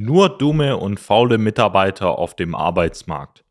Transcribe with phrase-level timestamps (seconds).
[0.00, 3.42] Nur dumme und faule Mitarbeiter auf dem Arbeitsmarkt.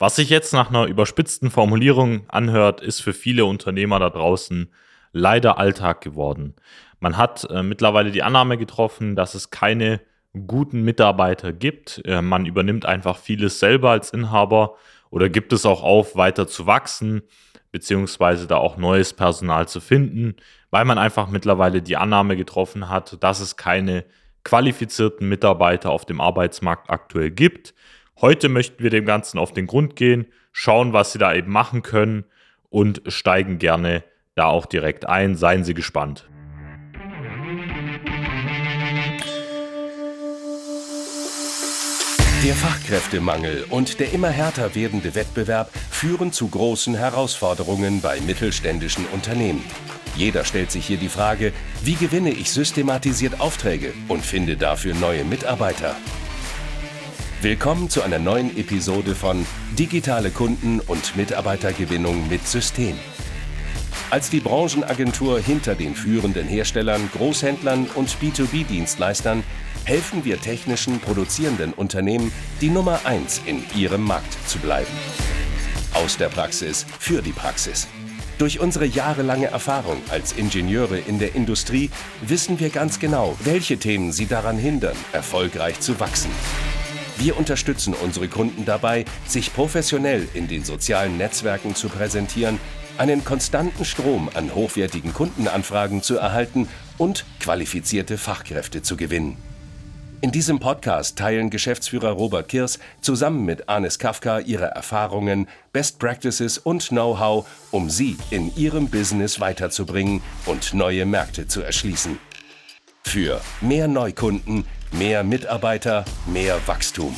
[0.00, 4.72] Was sich jetzt nach einer überspitzten Formulierung anhört, ist für viele Unternehmer da draußen
[5.12, 6.56] leider Alltag geworden.
[6.98, 10.00] Man hat äh, mittlerweile die Annahme getroffen, dass es keine
[10.48, 12.02] guten Mitarbeiter gibt.
[12.04, 14.74] Äh, man übernimmt einfach vieles selber als Inhaber
[15.10, 17.22] oder gibt es auch auf, weiter zu wachsen,
[17.70, 20.34] beziehungsweise da auch neues Personal zu finden,
[20.70, 24.04] weil man einfach mittlerweile die Annahme getroffen hat, dass es keine
[24.46, 27.74] qualifizierten Mitarbeiter auf dem Arbeitsmarkt aktuell gibt.
[28.20, 31.82] Heute möchten wir dem Ganzen auf den Grund gehen, schauen, was Sie da eben machen
[31.82, 32.24] können
[32.70, 34.04] und steigen gerne
[34.36, 35.34] da auch direkt ein.
[35.34, 36.28] Seien Sie gespannt.
[42.44, 49.64] Der Fachkräftemangel und der immer härter werdende Wettbewerb führen zu großen Herausforderungen bei mittelständischen Unternehmen.
[50.16, 51.52] Jeder stellt sich hier die Frage,
[51.82, 55.94] wie gewinne ich systematisiert Aufträge und finde dafür neue Mitarbeiter?
[57.42, 59.44] Willkommen zu einer neuen Episode von
[59.78, 62.96] Digitale Kunden- und Mitarbeitergewinnung mit System.
[64.08, 69.42] Als die Branchenagentur hinter den führenden Herstellern, Großhändlern und B2B-Dienstleistern
[69.84, 74.92] helfen wir technischen produzierenden Unternehmen, die Nummer 1 in ihrem Markt zu bleiben.
[75.92, 77.86] Aus der Praxis für die Praxis.
[78.38, 84.12] Durch unsere jahrelange Erfahrung als Ingenieure in der Industrie wissen wir ganz genau, welche Themen
[84.12, 86.30] sie daran hindern, erfolgreich zu wachsen.
[87.16, 92.60] Wir unterstützen unsere Kunden dabei, sich professionell in den sozialen Netzwerken zu präsentieren,
[92.98, 99.38] einen konstanten Strom an hochwertigen Kundenanfragen zu erhalten und qualifizierte Fachkräfte zu gewinnen.
[100.22, 106.56] In diesem Podcast teilen Geschäftsführer Robert Kirs zusammen mit Anis Kafka ihre Erfahrungen, Best Practices
[106.56, 112.18] und Know-how, um sie in ihrem Business weiterzubringen und neue Märkte zu erschließen.
[113.02, 117.14] Für mehr Neukunden, mehr Mitarbeiter, mehr Wachstum.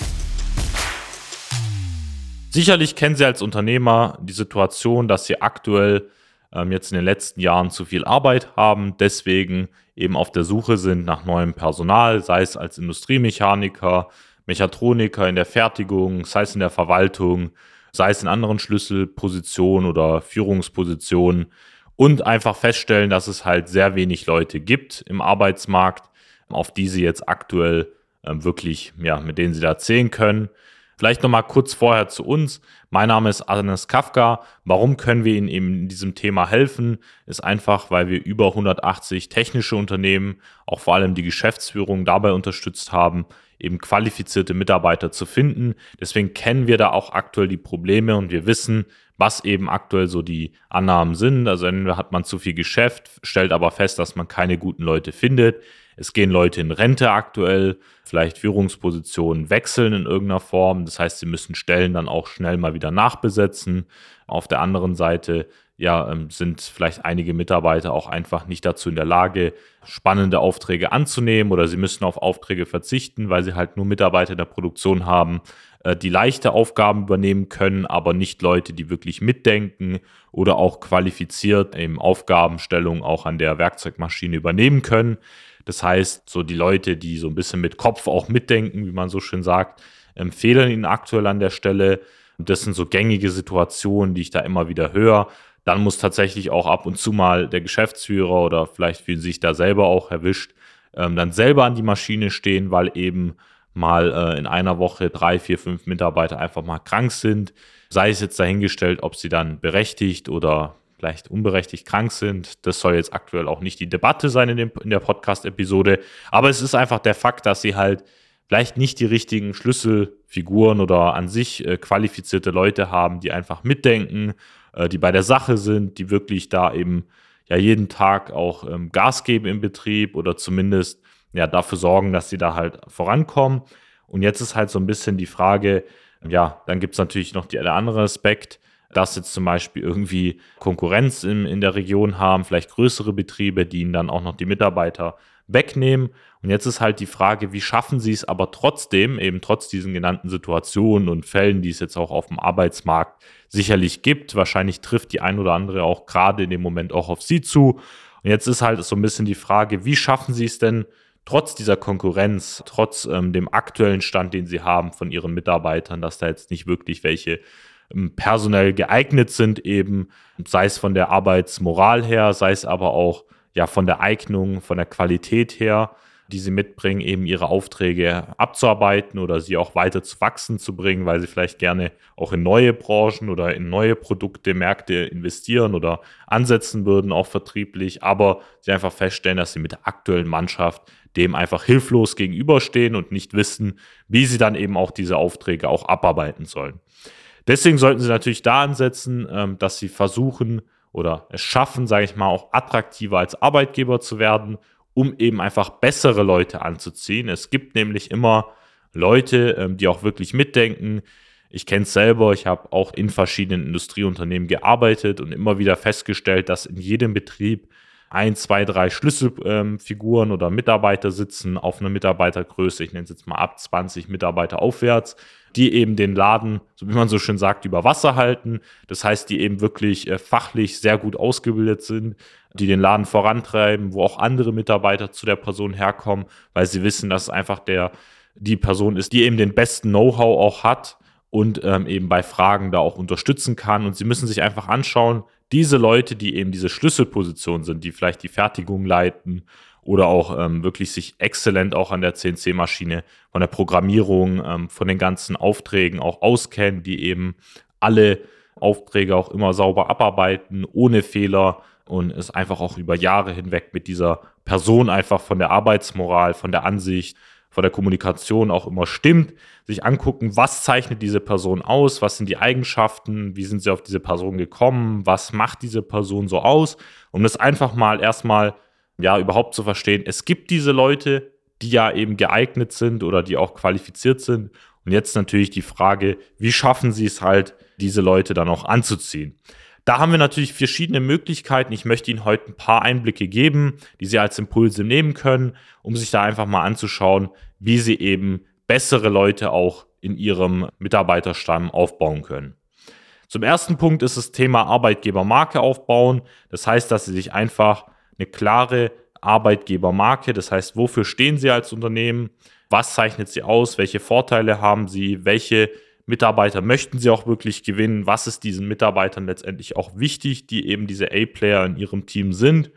[2.51, 6.11] Sicherlich kennen Sie als Unternehmer die Situation, dass Sie aktuell
[6.53, 10.77] ähm, jetzt in den letzten Jahren zu viel Arbeit haben, deswegen eben auf der Suche
[10.77, 14.09] sind nach neuem Personal, sei es als Industriemechaniker,
[14.47, 17.51] Mechatroniker in der Fertigung, sei es in der Verwaltung,
[17.93, 21.47] sei es in anderen Schlüsselpositionen oder Führungspositionen
[21.97, 26.09] und einfach feststellen, dass es halt sehr wenig Leute gibt im Arbeitsmarkt,
[26.49, 27.93] auf die sie jetzt aktuell
[28.23, 30.49] äh, wirklich, ja, mit denen sie da zählen können.
[30.99, 32.61] Vielleicht nochmal kurz vorher zu uns.
[32.91, 34.41] Mein Name ist Anis Kafka.
[34.65, 36.99] Warum können wir Ihnen eben in diesem Thema helfen?
[37.25, 42.91] Ist einfach, weil wir über 180 technische Unternehmen, auch vor allem die Geschäftsführung dabei unterstützt
[42.91, 43.27] haben,
[43.61, 45.77] eben qualifizierte Mitarbeiter zu finden.
[46.01, 48.85] Deswegen kennen wir da auch aktuell die Probleme und wir wissen,
[49.17, 51.47] was eben aktuell so die Annahmen sind.
[51.47, 55.13] Also entweder hat man zu viel Geschäft, stellt aber fest, dass man keine guten Leute
[55.13, 55.63] findet.
[55.99, 60.85] Es gehen Leute in Rente aktuell, vielleicht Führungspositionen wechseln in irgendeiner Form.
[60.85, 63.87] Das heißt, sie müssen Stellen dann auch schnell mal wieder nachbesetzen.
[64.27, 65.49] Auf der anderen Seite
[65.79, 69.55] ja, ähm, sind vielleicht einige Mitarbeiter auch einfach nicht dazu in der Lage,
[69.85, 74.39] spannende Aufträge anzunehmen oder sie müssen auf Aufträge verzichten, weil sie halt nur Mitarbeiter in
[74.39, 75.41] der Produktion haben,
[75.85, 80.01] äh, die leichte Aufgaben übernehmen können, aber nicht Leute, die wirklich mitdenken
[80.33, 85.17] oder auch qualifiziert eben Aufgabenstellungen auch an der Werkzeugmaschine übernehmen können.
[85.69, 89.11] Das heißt, so die Leute, die so ein bisschen mit Kopf auch mitdenken, wie man
[89.11, 89.83] so schön sagt,
[90.15, 92.01] empfehlen ihn aktuell an der Stelle.
[92.39, 95.29] Und das sind so gängige Situationen, die ich da immer wieder höre.
[95.65, 99.53] Dann muss tatsächlich auch ab und zu mal der Geschäftsführer oder vielleicht fühlen sich da
[99.53, 100.55] selber auch erwischt,
[100.97, 103.35] ähm, dann selber an die Maschine stehen, weil eben
[103.75, 107.53] mal äh, in einer Woche drei, vier, fünf Mitarbeiter einfach mal krank sind.
[107.91, 112.67] Sei es jetzt dahingestellt, ob sie dann berechtigt oder vielleicht unberechtigt krank sind.
[112.67, 116.01] Das soll jetzt aktuell auch nicht die Debatte sein in, dem, in der Podcast-Episode.
[116.31, 118.05] Aber es ist einfach der Fakt, dass sie halt
[118.49, 124.35] vielleicht nicht die richtigen Schlüsselfiguren oder an sich äh, qualifizierte Leute haben, die einfach mitdenken,
[124.73, 127.05] äh, die bei der Sache sind, die wirklich da eben
[127.47, 131.01] ja jeden Tag auch ähm, Gas geben im Betrieb oder zumindest
[131.33, 133.63] ja dafür sorgen, dass sie da halt vorankommen.
[134.07, 135.85] Und jetzt ist halt so ein bisschen die Frage,
[136.27, 138.59] ja, dann gibt es natürlich noch der andere Aspekt,
[138.93, 143.81] dass jetzt zum Beispiel irgendwie Konkurrenz in, in der Region haben, vielleicht größere Betriebe, die
[143.83, 146.11] ihnen dann auch noch die Mitarbeiter wegnehmen.
[146.43, 149.93] Und jetzt ist halt die Frage, wie schaffen sie es aber trotzdem, eben trotz diesen
[149.95, 154.35] genannten Situationen und Fällen, die es jetzt auch auf dem Arbeitsmarkt sicherlich gibt.
[154.35, 157.81] Wahrscheinlich trifft die ein oder andere auch gerade in dem Moment auch auf sie zu.
[158.23, 160.87] Und jetzt ist halt so ein bisschen die Frage, wie schaffen sie es denn,
[161.25, 166.19] trotz dieser Konkurrenz, trotz ähm, dem aktuellen Stand, den sie haben von ihren Mitarbeitern, dass
[166.19, 167.41] da jetzt nicht wirklich welche
[168.17, 170.09] personell geeignet sind, eben,
[170.47, 173.25] sei es von der Arbeitsmoral her, sei es aber auch
[173.55, 175.93] ja von der Eignung, von der Qualität her,
[176.29, 181.07] die sie mitbringen, eben ihre Aufträge abzuarbeiten oder sie auch weiter zu wachsen zu bringen,
[181.07, 186.03] weil sie vielleicht gerne auch in neue Branchen oder in neue Produkte, Märkte investieren oder
[186.27, 190.83] ansetzen würden, auch vertrieblich, aber sie einfach feststellen, dass sie mit der aktuellen Mannschaft
[191.17, 195.89] dem einfach hilflos gegenüberstehen und nicht wissen, wie sie dann eben auch diese Aufträge auch
[195.89, 196.81] abarbeiten sollen.
[197.49, 200.63] Deswegen sollten sie natürlich da ansetzen, ähm, dass sie versuchen
[200.93, 204.59] oder es schaffen, sage ich mal, auch attraktiver als Arbeitgeber zu werden
[204.99, 207.29] um eben einfach bessere Leute anzuziehen.
[207.29, 208.49] Es gibt nämlich immer
[208.93, 211.03] Leute, ähm, die auch wirklich mitdenken.
[211.51, 216.49] Ich kenne es selber, ich habe auch in verschiedenen Industrieunternehmen gearbeitet und immer wieder festgestellt,
[216.49, 217.69] dass in jedem Betrieb
[218.11, 223.29] ein, zwei, drei Schlüsselfiguren ähm, oder Mitarbeiter sitzen auf einer Mitarbeitergröße, ich nenne es jetzt
[223.29, 225.15] mal ab 20 Mitarbeiter aufwärts,
[225.57, 228.61] die eben den Laden, so wie man so schön sagt, über Wasser halten.
[228.87, 232.17] Das heißt, die eben wirklich äh, fachlich sehr gut ausgebildet sind,
[232.55, 237.11] die den Laden vorantreiben, wo auch andere Mitarbeiter zu der Person herkommen, weil sie wissen,
[237.11, 237.93] dass es einfach der,
[238.35, 240.97] die Person ist, die eben den besten Know-how auch hat
[241.31, 243.87] und ähm, eben bei Fragen da auch unterstützen kann.
[243.87, 248.23] Und sie müssen sich einfach anschauen, diese Leute, die eben diese Schlüsselposition sind, die vielleicht
[248.23, 249.45] die Fertigung leiten
[249.89, 254.87] oder auch ähm, wirklich sich exzellent auch an der CNC-Maschine von der Programmierung, ähm, von
[254.87, 257.37] den ganzen Aufträgen auch auskennen, die eben
[257.81, 258.19] alle
[258.57, 263.87] Aufträge auch immer sauber abarbeiten, ohne Fehler und es einfach auch über Jahre hinweg mit
[263.87, 267.17] dieser Person einfach von der Arbeitsmoral, von der Ansicht,
[267.49, 269.33] von der Kommunikation auch immer stimmt,
[269.65, 273.83] sich angucken, was zeichnet diese Person aus, was sind die Eigenschaften, wie sind sie auf
[273.83, 276.77] diese Person gekommen, was macht diese Person so aus,
[277.11, 278.55] um das einfach mal erstmal
[278.99, 280.03] ja überhaupt zu verstehen.
[280.05, 284.51] Es gibt diese Leute, die ja eben geeignet sind oder die auch qualifiziert sind.
[284.85, 289.37] Und jetzt natürlich die Frage, wie schaffen sie es halt, diese Leute dann auch anzuziehen?
[289.85, 291.73] Da haben wir natürlich verschiedene Möglichkeiten.
[291.73, 295.97] Ich möchte Ihnen heute ein paar Einblicke geben, die Sie als Impulse nehmen können, um
[295.97, 302.23] sich da einfach mal anzuschauen, wie Sie eben bessere Leute auch in Ihrem Mitarbeiterstamm aufbauen
[302.23, 302.55] können.
[303.29, 306.23] Zum ersten Punkt ist das Thema Arbeitgebermarke aufbauen.
[306.51, 307.87] Das heißt, dass Sie sich einfach
[308.19, 312.31] eine klare Arbeitgebermarke, das heißt, wofür stehen Sie als Unternehmen,
[312.71, 315.71] was zeichnet Sie aus, welche Vorteile haben Sie, welche
[316.09, 318.07] Mitarbeiter möchten sie auch wirklich gewinnen?
[318.07, 322.71] Was ist diesen Mitarbeitern letztendlich auch wichtig, die eben diese A-Player in ihrem Team sind,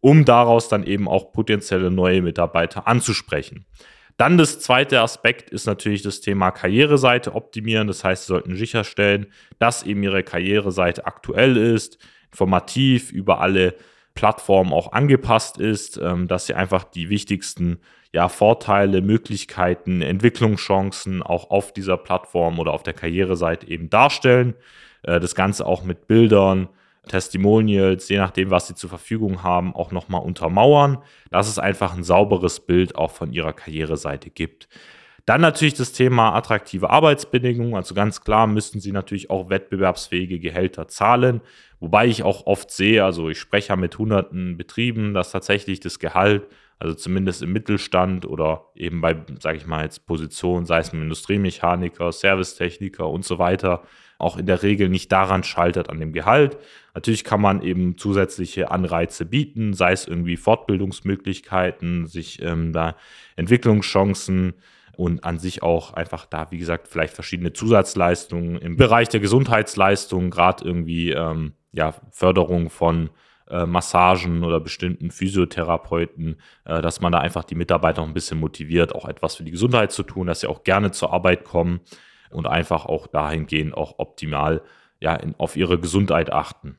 [0.00, 3.64] um daraus dann eben auch potenzielle neue Mitarbeiter anzusprechen?
[4.18, 7.88] Dann das zweite Aspekt ist natürlich das Thema Karriereseite optimieren.
[7.88, 11.98] Das heißt, Sie sollten sicherstellen, dass eben Ihre Karriereseite aktuell ist,
[12.30, 13.74] informativ über alle
[14.14, 17.78] Plattformen auch angepasst ist, ähm, dass Sie einfach die wichtigsten
[18.12, 24.54] ja, Vorteile, Möglichkeiten, Entwicklungschancen auch auf dieser Plattform oder auf der Karriereseite eben darstellen.
[25.02, 26.68] Äh, das Ganze auch mit Bildern,
[27.08, 30.98] Testimonials, je nachdem, was sie zur Verfügung haben, auch nochmal untermauern,
[31.30, 34.68] dass es einfach ein sauberes Bild auch von ihrer Karriereseite gibt.
[35.26, 37.74] Dann natürlich das Thema attraktive Arbeitsbedingungen.
[37.74, 41.40] Also ganz klar müssten sie natürlich auch wettbewerbsfähige Gehälter zahlen.
[41.84, 45.98] Wobei ich auch oft sehe, also ich spreche ja mit hunderten Betrieben, dass tatsächlich das
[45.98, 46.48] Gehalt
[46.78, 51.02] also zumindest im Mittelstand oder eben bei, sage ich mal jetzt Positionen, sei es ein
[51.02, 53.82] Industriemechaniker, Servicetechniker und so weiter,
[54.16, 56.56] auch in der Regel nicht daran scheitert an dem Gehalt.
[56.94, 62.96] Natürlich kann man eben zusätzliche Anreize bieten, sei es irgendwie Fortbildungsmöglichkeiten, sich ähm, da
[63.36, 64.54] Entwicklungschancen
[64.96, 70.30] und an sich auch einfach da, wie gesagt, vielleicht verschiedene Zusatzleistungen im Bereich der Gesundheitsleistungen,
[70.30, 73.10] gerade irgendwie ähm, ja, Förderung von
[73.48, 78.40] äh, Massagen oder bestimmten Physiotherapeuten, äh, dass man da einfach die Mitarbeiter noch ein bisschen
[78.40, 81.80] motiviert, auch etwas für die Gesundheit zu tun, dass sie auch gerne zur Arbeit kommen
[82.30, 84.62] und einfach auch dahingehend auch optimal
[85.00, 86.78] ja, in, auf ihre Gesundheit achten.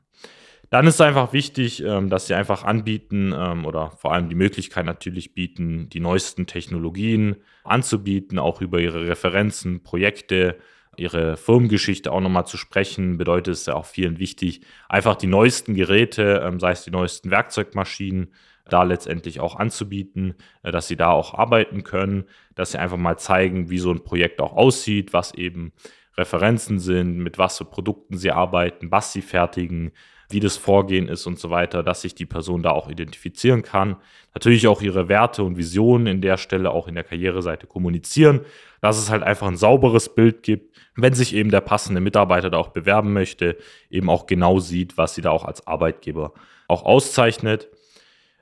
[0.72, 4.36] Dann ist es einfach wichtig, ähm, dass sie einfach anbieten ähm, oder vor allem die
[4.36, 10.58] Möglichkeit natürlich bieten, die neuesten Technologien anzubieten, auch über ihre Referenzen, Projekte,
[10.98, 15.74] ihre Firmengeschichte auch nochmal zu sprechen, bedeutet es ja auch vielen wichtig, einfach die neuesten
[15.76, 18.34] Geräte, ähm, sei es die neuesten Werkzeugmaschinen,
[18.68, 22.26] da letztendlich auch anzubieten, äh, dass sie da auch arbeiten können,
[22.56, 25.74] dass sie einfach mal zeigen, wie so ein Projekt auch aussieht, was eben
[26.18, 29.92] Referenzen sind, mit was für Produkten sie arbeiten, was sie fertigen,
[30.30, 33.98] wie das Vorgehen ist und so weiter, dass sich die Person da auch identifizieren kann.
[34.34, 38.42] Natürlich auch ihre Werte und Visionen in der Stelle auch in der Karriereseite kommunizieren,
[38.82, 42.58] dass es halt einfach ein sauberes Bild gibt, wenn sich eben der passende Mitarbeiter da
[42.58, 43.58] auch bewerben möchte,
[43.90, 46.34] eben auch genau sieht, was sie da auch als Arbeitgeber
[46.68, 47.70] auch auszeichnet.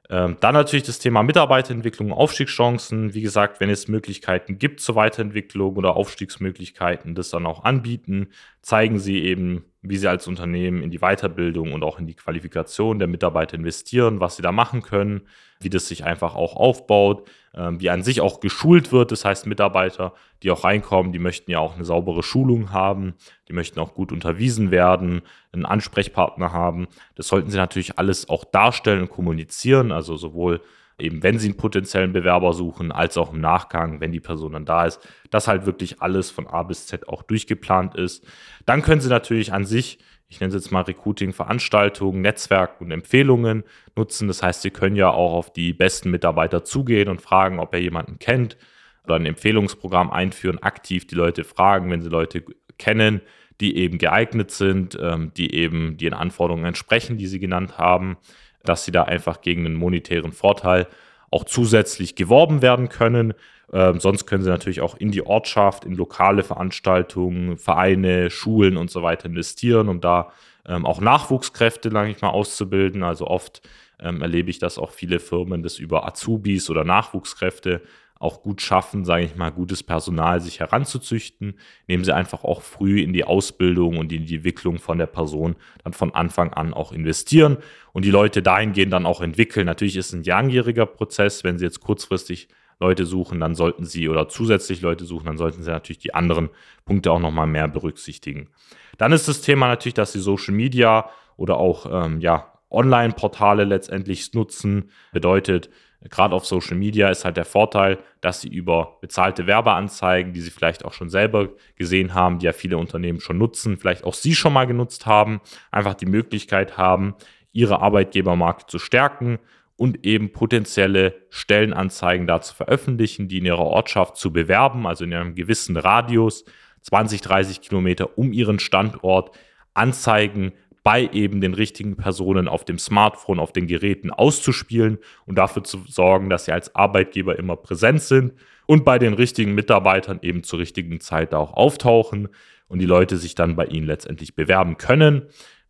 [0.09, 3.13] Ähm, dann natürlich das Thema Mitarbeiterentwicklung, Aufstiegschancen.
[3.13, 8.27] Wie gesagt, wenn es Möglichkeiten gibt zur Weiterentwicklung oder Aufstiegsmöglichkeiten, das dann auch anbieten,
[8.61, 12.99] zeigen Sie eben, wie Sie als Unternehmen in die Weiterbildung und auch in die Qualifikation
[12.99, 15.21] der Mitarbeiter investieren, was Sie da machen können,
[15.61, 19.11] wie das sich einfach auch aufbaut, ähm, wie an sich auch geschult wird.
[19.11, 23.13] Das heißt, Mitarbeiter, die auch reinkommen, die möchten ja auch eine saubere Schulung haben,
[23.47, 26.87] die möchten auch gut unterwiesen werden, einen Ansprechpartner haben.
[27.15, 30.61] Das sollten sie natürlich alles auch darstellen und kommunizieren, also sowohl
[30.99, 34.65] eben wenn sie einen potenziellen Bewerber suchen, als auch im Nachgang, wenn die Person dann
[34.65, 34.99] da ist,
[35.31, 38.25] dass halt wirklich alles von A bis Z auch durchgeplant ist.
[38.65, 39.99] Dann können sie natürlich an sich
[40.33, 43.63] ich nenne es jetzt mal Recruiting-Veranstaltungen, Netzwerk und Empfehlungen
[43.95, 44.27] nutzen.
[44.27, 47.79] Das heißt, Sie können ja auch auf die besten Mitarbeiter zugehen und fragen, ob er
[47.79, 48.57] jemanden kennt
[49.03, 52.43] oder ein Empfehlungsprogramm einführen, aktiv die Leute fragen, wenn Sie Leute
[52.79, 53.21] kennen,
[53.61, 58.17] die eben geeignet sind, ähm, die eben den Anforderungen entsprechen, die Sie genannt haben,
[58.63, 60.87] dass Sie da einfach gegen einen monetären Vorteil
[61.29, 63.35] auch zusätzlich geworben werden können.
[63.71, 68.91] Ähm, sonst können sie natürlich auch in die Ortschaft, in lokale Veranstaltungen, Vereine, Schulen und
[68.91, 70.31] so weiter investieren, um da
[70.65, 73.03] ähm, auch Nachwuchskräfte, sage ich mal, auszubilden.
[73.03, 73.61] Also oft
[73.99, 77.81] ähm, erlebe ich, dass auch viele Firmen das über Azubis oder Nachwuchskräfte
[78.19, 83.01] auch gut schaffen, sage ich mal, gutes Personal sich heranzuzüchten, indem sie einfach auch früh
[83.01, 86.93] in die Ausbildung und in die Entwicklung von der Person dann von Anfang an auch
[86.93, 87.57] investieren
[87.91, 89.65] und die Leute dahingehend dann auch entwickeln.
[89.65, 92.47] Natürlich ist es ein langjähriger Prozess, wenn sie jetzt kurzfristig
[92.79, 96.49] Leute suchen, dann sollten sie oder zusätzlich Leute suchen, dann sollten sie natürlich die anderen
[96.85, 98.49] Punkte auch nochmal mehr berücksichtigen.
[98.97, 104.33] Dann ist das Thema natürlich, dass sie Social Media oder auch ähm, ja, Online-Portale letztendlich
[104.33, 104.89] nutzen.
[105.11, 105.69] Bedeutet,
[106.09, 110.51] gerade auf Social Media ist halt der Vorteil, dass sie über bezahlte Werbeanzeigen, die sie
[110.51, 114.35] vielleicht auch schon selber gesehen haben, die ja viele Unternehmen schon nutzen, vielleicht auch sie
[114.35, 117.15] schon mal genutzt haben, einfach die Möglichkeit haben,
[117.51, 119.39] ihre Arbeitgebermarke zu stärken
[119.75, 125.13] und eben potenzielle Stellenanzeigen da zu veröffentlichen, die in ihrer Ortschaft zu bewerben, also in
[125.13, 126.45] einem gewissen Radius,
[126.81, 129.31] 20, 30 Kilometer um ihren Standort,
[129.73, 130.53] Anzeigen
[130.83, 135.79] bei eben den richtigen Personen auf dem Smartphone, auf den Geräten auszuspielen und dafür zu
[135.87, 138.33] sorgen, dass sie als Arbeitgeber immer präsent sind
[138.65, 142.27] und bei den richtigen Mitarbeitern eben zur richtigen Zeit auch auftauchen
[142.67, 145.23] und die Leute sich dann bei ihnen letztendlich bewerben können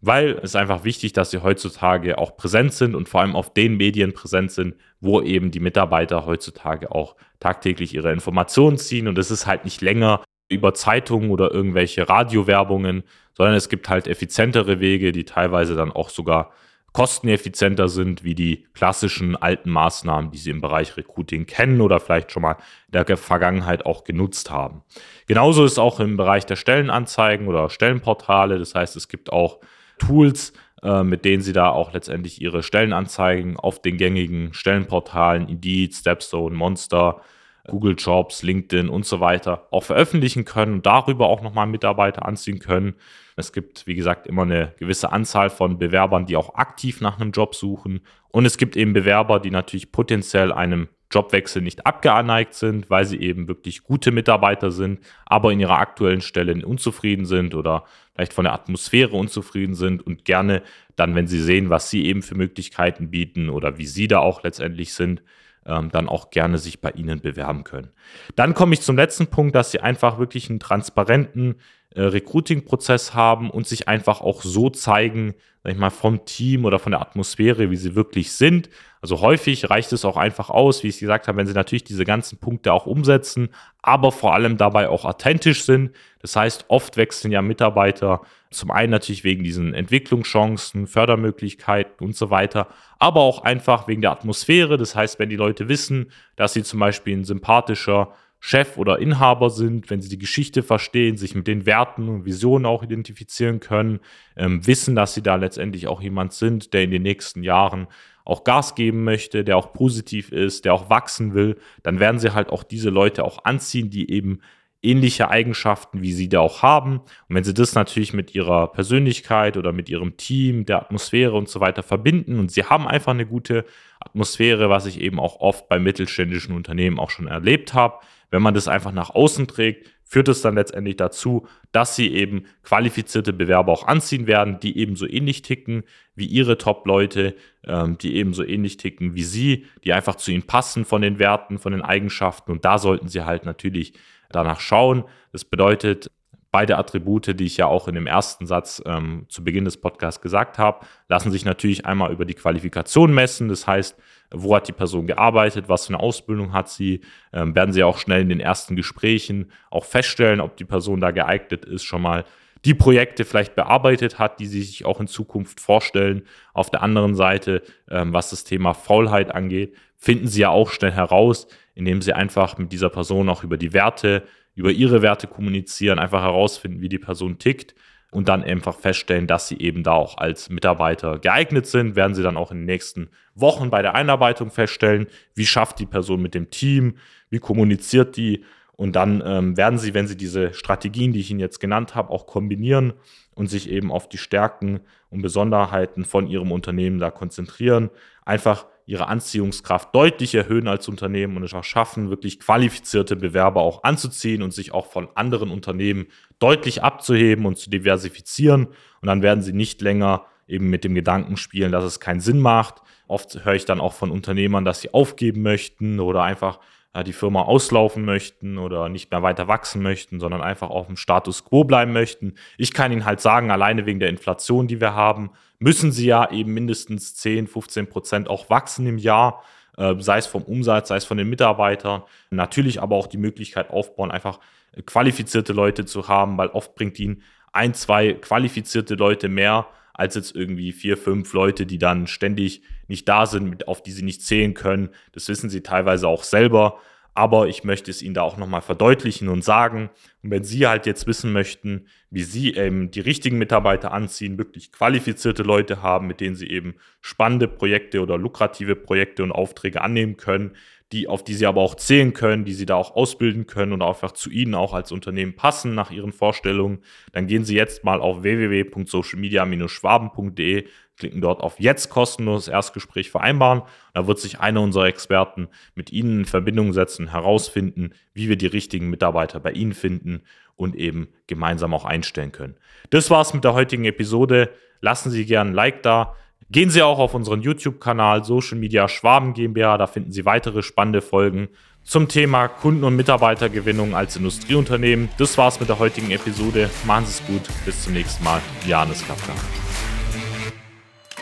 [0.05, 3.77] weil es einfach wichtig, dass sie heutzutage auch präsent sind und vor allem auf den
[3.77, 9.07] Medien präsent sind, wo eben die Mitarbeiter heutzutage auch tagtäglich ihre Informationen ziehen.
[9.07, 14.07] Und es ist halt nicht länger über Zeitungen oder irgendwelche Radiowerbungen, sondern es gibt halt
[14.07, 16.51] effizientere Wege, die teilweise dann auch sogar
[16.91, 22.33] kosteneffizienter sind wie die klassischen alten Maßnahmen, die Sie im Bereich Recruiting kennen oder vielleicht
[22.33, 22.57] schon mal
[22.91, 24.83] in der Vergangenheit auch genutzt haben.
[25.27, 28.59] Genauso ist auch im Bereich der Stellenanzeigen oder Stellenportale.
[28.59, 29.59] Das heißt, es gibt auch
[29.97, 35.93] Tools, äh, mit denen sie da auch letztendlich ihre Stellenanzeigen auf den gängigen Stellenportalen Indeed,
[35.93, 37.21] Stepstone, Monster,
[37.67, 42.59] Google Jobs, LinkedIn und so weiter auch veröffentlichen können und darüber auch nochmal Mitarbeiter anziehen
[42.59, 42.95] können.
[43.37, 47.31] Es gibt, wie gesagt, immer eine gewisse Anzahl von Bewerbern, die auch aktiv nach einem
[47.31, 48.01] Job suchen.
[48.29, 53.19] Und es gibt eben Bewerber, die natürlich potenziell einem Jobwechsel nicht abgeneigt sind, weil sie
[53.19, 58.45] eben wirklich gute Mitarbeiter sind, aber in ihrer aktuellen Stelle unzufrieden sind oder vielleicht von
[58.45, 60.63] der Atmosphäre unzufrieden sind und gerne
[60.95, 64.43] dann, wenn sie sehen, was sie eben für Möglichkeiten bieten oder wie sie da auch
[64.43, 65.23] letztendlich sind,
[65.65, 67.89] ähm, dann auch gerne sich bei Ihnen bewerben können.
[68.35, 71.55] Dann komme ich zum letzten Punkt, dass Sie einfach wirklich einen transparenten
[71.95, 76.79] äh, Recruiting-Prozess haben und sich einfach auch so zeigen, sag ich mal, vom Team oder
[76.79, 78.69] von der Atmosphäre, wie sie wirklich sind.
[79.01, 82.05] Also häufig reicht es auch einfach aus, wie ich gesagt habe, wenn sie natürlich diese
[82.05, 83.49] ganzen Punkte auch umsetzen,
[83.81, 85.91] aber vor allem dabei auch authentisch sind.
[86.21, 92.29] Das heißt, oft wechseln ja Mitarbeiter zum einen natürlich wegen diesen Entwicklungschancen, Fördermöglichkeiten und so
[92.29, 92.67] weiter,
[92.99, 94.77] aber auch einfach wegen der Atmosphäre.
[94.77, 98.13] Das heißt, wenn die Leute wissen, dass sie zum Beispiel ein sympathischer
[98.45, 102.65] Chef oder Inhaber sind, wenn sie die Geschichte verstehen, sich mit den Werten und Visionen
[102.65, 104.01] auch identifizieren können,
[104.35, 107.87] ähm, wissen, dass sie da letztendlich auch jemand sind, der in den nächsten Jahren
[108.25, 112.33] auch Gas geben möchte, der auch positiv ist, der auch wachsen will, dann werden sie
[112.33, 114.41] halt auch diese Leute auch anziehen, die eben
[114.81, 116.97] ähnliche Eigenschaften, wie sie da auch haben.
[117.29, 121.47] Und wenn sie das natürlich mit ihrer Persönlichkeit oder mit ihrem Team, der Atmosphäre und
[121.47, 123.63] so weiter verbinden und sie haben einfach eine gute
[124.01, 127.99] Atmosphäre, was ich eben auch oft bei mittelständischen Unternehmen auch schon erlebt habe,
[128.33, 132.45] wenn man das einfach nach außen trägt, führt es dann letztendlich dazu, dass sie eben
[132.63, 135.83] qualifizierte Bewerber auch anziehen werden, die eben so ähnlich ticken
[136.15, 140.47] wie ihre Top-Leute, ähm, die eben so ähnlich ticken wie sie, die einfach zu ihnen
[140.47, 142.51] passen von den Werten, von den Eigenschaften.
[142.51, 143.93] Und da sollten sie halt natürlich
[144.31, 145.03] danach schauen.
[145.31, 146.09] Das bedeutet,
[146.53, 150.21] beide Attribute, die ich ja auch in dem ersten Satz ähm, zu Beginn des Podcasts
[150.21, 153.49] gesagt habe, lassen sich natürlich einmal über die Qualifikation messen.
[153.49, 153.97] Das heißt,
[154.31, 157.01] wo hat die Person gearbeitet, was für eine Ausbildung hat sie,
[157.33, 161.09] ähm, werden sie auch schnell in den ersten Gesprächen auch feststellen, ob die Person da
[161.09, 162.23] geeignet ist, schon mal
[162.65, 166.21] die Projekte vielleicht bearbeitet hat, die sie sich auch in Zukunft vorstellen.
[166.53, 170.91] Auf der anderen Seite, ähm, was das Thema Faulheit angeht, finden Sie ja auch schnell
[170.91, 175.97] heraus, indem Sie einfach mit dieser Person auch über die Werte, über Ihre Werte kommunizieren,
[175.97, 177.73] einfach herausfinden, wie die Person tickt
[178.11, 182.21] und dann einfach feststellen, dass Sie eben da auch als Mitarbeiter geeignet sind, werden Sie
[182.21, 186.33] dann auch in den nächsten Wochen bei der Einarbeitung feststellen, wie schafft die Person mit
[186.33, 186.95] dem Team,
[187.29, 188.43] wie kommuniziert die?
[188.75, 192.09] Und dann ähm, werden Sie, wenn Sie diese Strategien, die ich Ihnen jetzt genannt habe,
[192.09, 192.91] auch kombinieren
[193.35, 197.89] und sich eben auf die Stärken und Besonderheiten von Ihrem Unternehmen da konzentrieren,
[198.25, 203.83] einfach ihre Anziehungskraft deutlich erhöhen als Unternehmen und es auch schaffen, wirklich qualifizierte Bewerber auch
[203.83, 206.07] anzuziehen und sich auch von anderen Unternehmen
[206.39, 208.67] deutlich abzuheben und zu diversifizieren.
[209.01, 212.39] Und dann werden sie nicht länger eben mit dem Gedanken spielen, dass es keinen Sinn
[212.39, 212.81] macht.
[213.07, 216.59] Oft höre ich dann auch von Unternehmern, dass sie aufgeben möchten oder einfach
[216.93, 220.97] äh, die Firma auslaufen möchten oder nicht mehr weiter wachsen möchten, sondern einfach auf dem
[220.97, 222.35] Status quo bleiben möchten.
[222.57, 225.31] Ich kann Ihnen halt sagen, alleine wegen der Inflation, die wir haben,
[225.63, 229.43] müssen Sie ja eben mindestens 10, 15 Prozent auch wachsen im Jahr,
[229.77, 232.03] äh, sei es vom Umsatz, sei es von den Mitarbeitern.
[232.31, 234.39] Natürlich aber auch die Möglichkeit aufbauen, einfach
[234.85, 237.21] qualifizierte Leute zu haben, weil oft bringt Ihnen
[237.53, 243.07] ein, zwei qualifizierte Leute mehr als jetzt irgendwie vier, fünf Leute, die dann ständig nicht
[243.07, 244.89] da sind, auf die sie nicht zählen können.
[245.11, 246.79] Das wissen sie teilweise auch selber.
[247.15, 249.89] Aber ich möchte es Ihnen da auch nochmal verdeutlichen und sagen.
[250.23, 254.71] Und wenn Sie halt jetzt wissen möchten, wie Sie eben die richtigen Mitarbeiter anziehen, wirklich
[254.71, 260.17] qualifizierte Leute haben, mit denen Sie eben spannende Projekte oder lukrative Projekte und Aufträge annehmen
[260.17, 260.55] können,
[260.93, 263.81] die, auf die sie aber auch zählen können, die sie da auch ausbilden können und
[263.81, 267.99] einfach zu ihnen auch als Unternehmen passen nach ihren Vorstellungen, dann gehen Sie jetzt mal
[267.99, 270.67] auf www.socialmedia-schwaben.de,
[270.97, 273.63] klicken dort auf jetzt kostenloses Erstgespräch vereinbaren.
[273.93, 278.47] Da wird sich einer unserer Experten mit Ihnen in Verbindung setzen, herausfinden, wie wir die
[278.47, 280.23] richtigen Mitarbeiter bei Ihnen finden
[280.55, 282.55] und eben gemeinsam auch einstellen können.
[282.89, 284.49] Das war's mit der heutigen Episode.
[284.81, 286.15] Lassen Sie gerne ein Like da.
[286.49, 291.01] Gehen Sie auch auf unseren YouTube-Kanal Social Media Schwaben GmbH, da finden Sie weitere spannende
[291.01, 291.49] Folgen
[291.83, 295.09] zum Thema Kunden- und Mitarbeitergewinnung als Industrieunternehmen.
[295.17, 296.69] Das war's mit der heutigen Episode.
[296.85, 297.41] Machen Sie es gut.
[297.65, 298.41] Bis zum nächsten Mal.
[298.67, 299.33] Janis Kafka.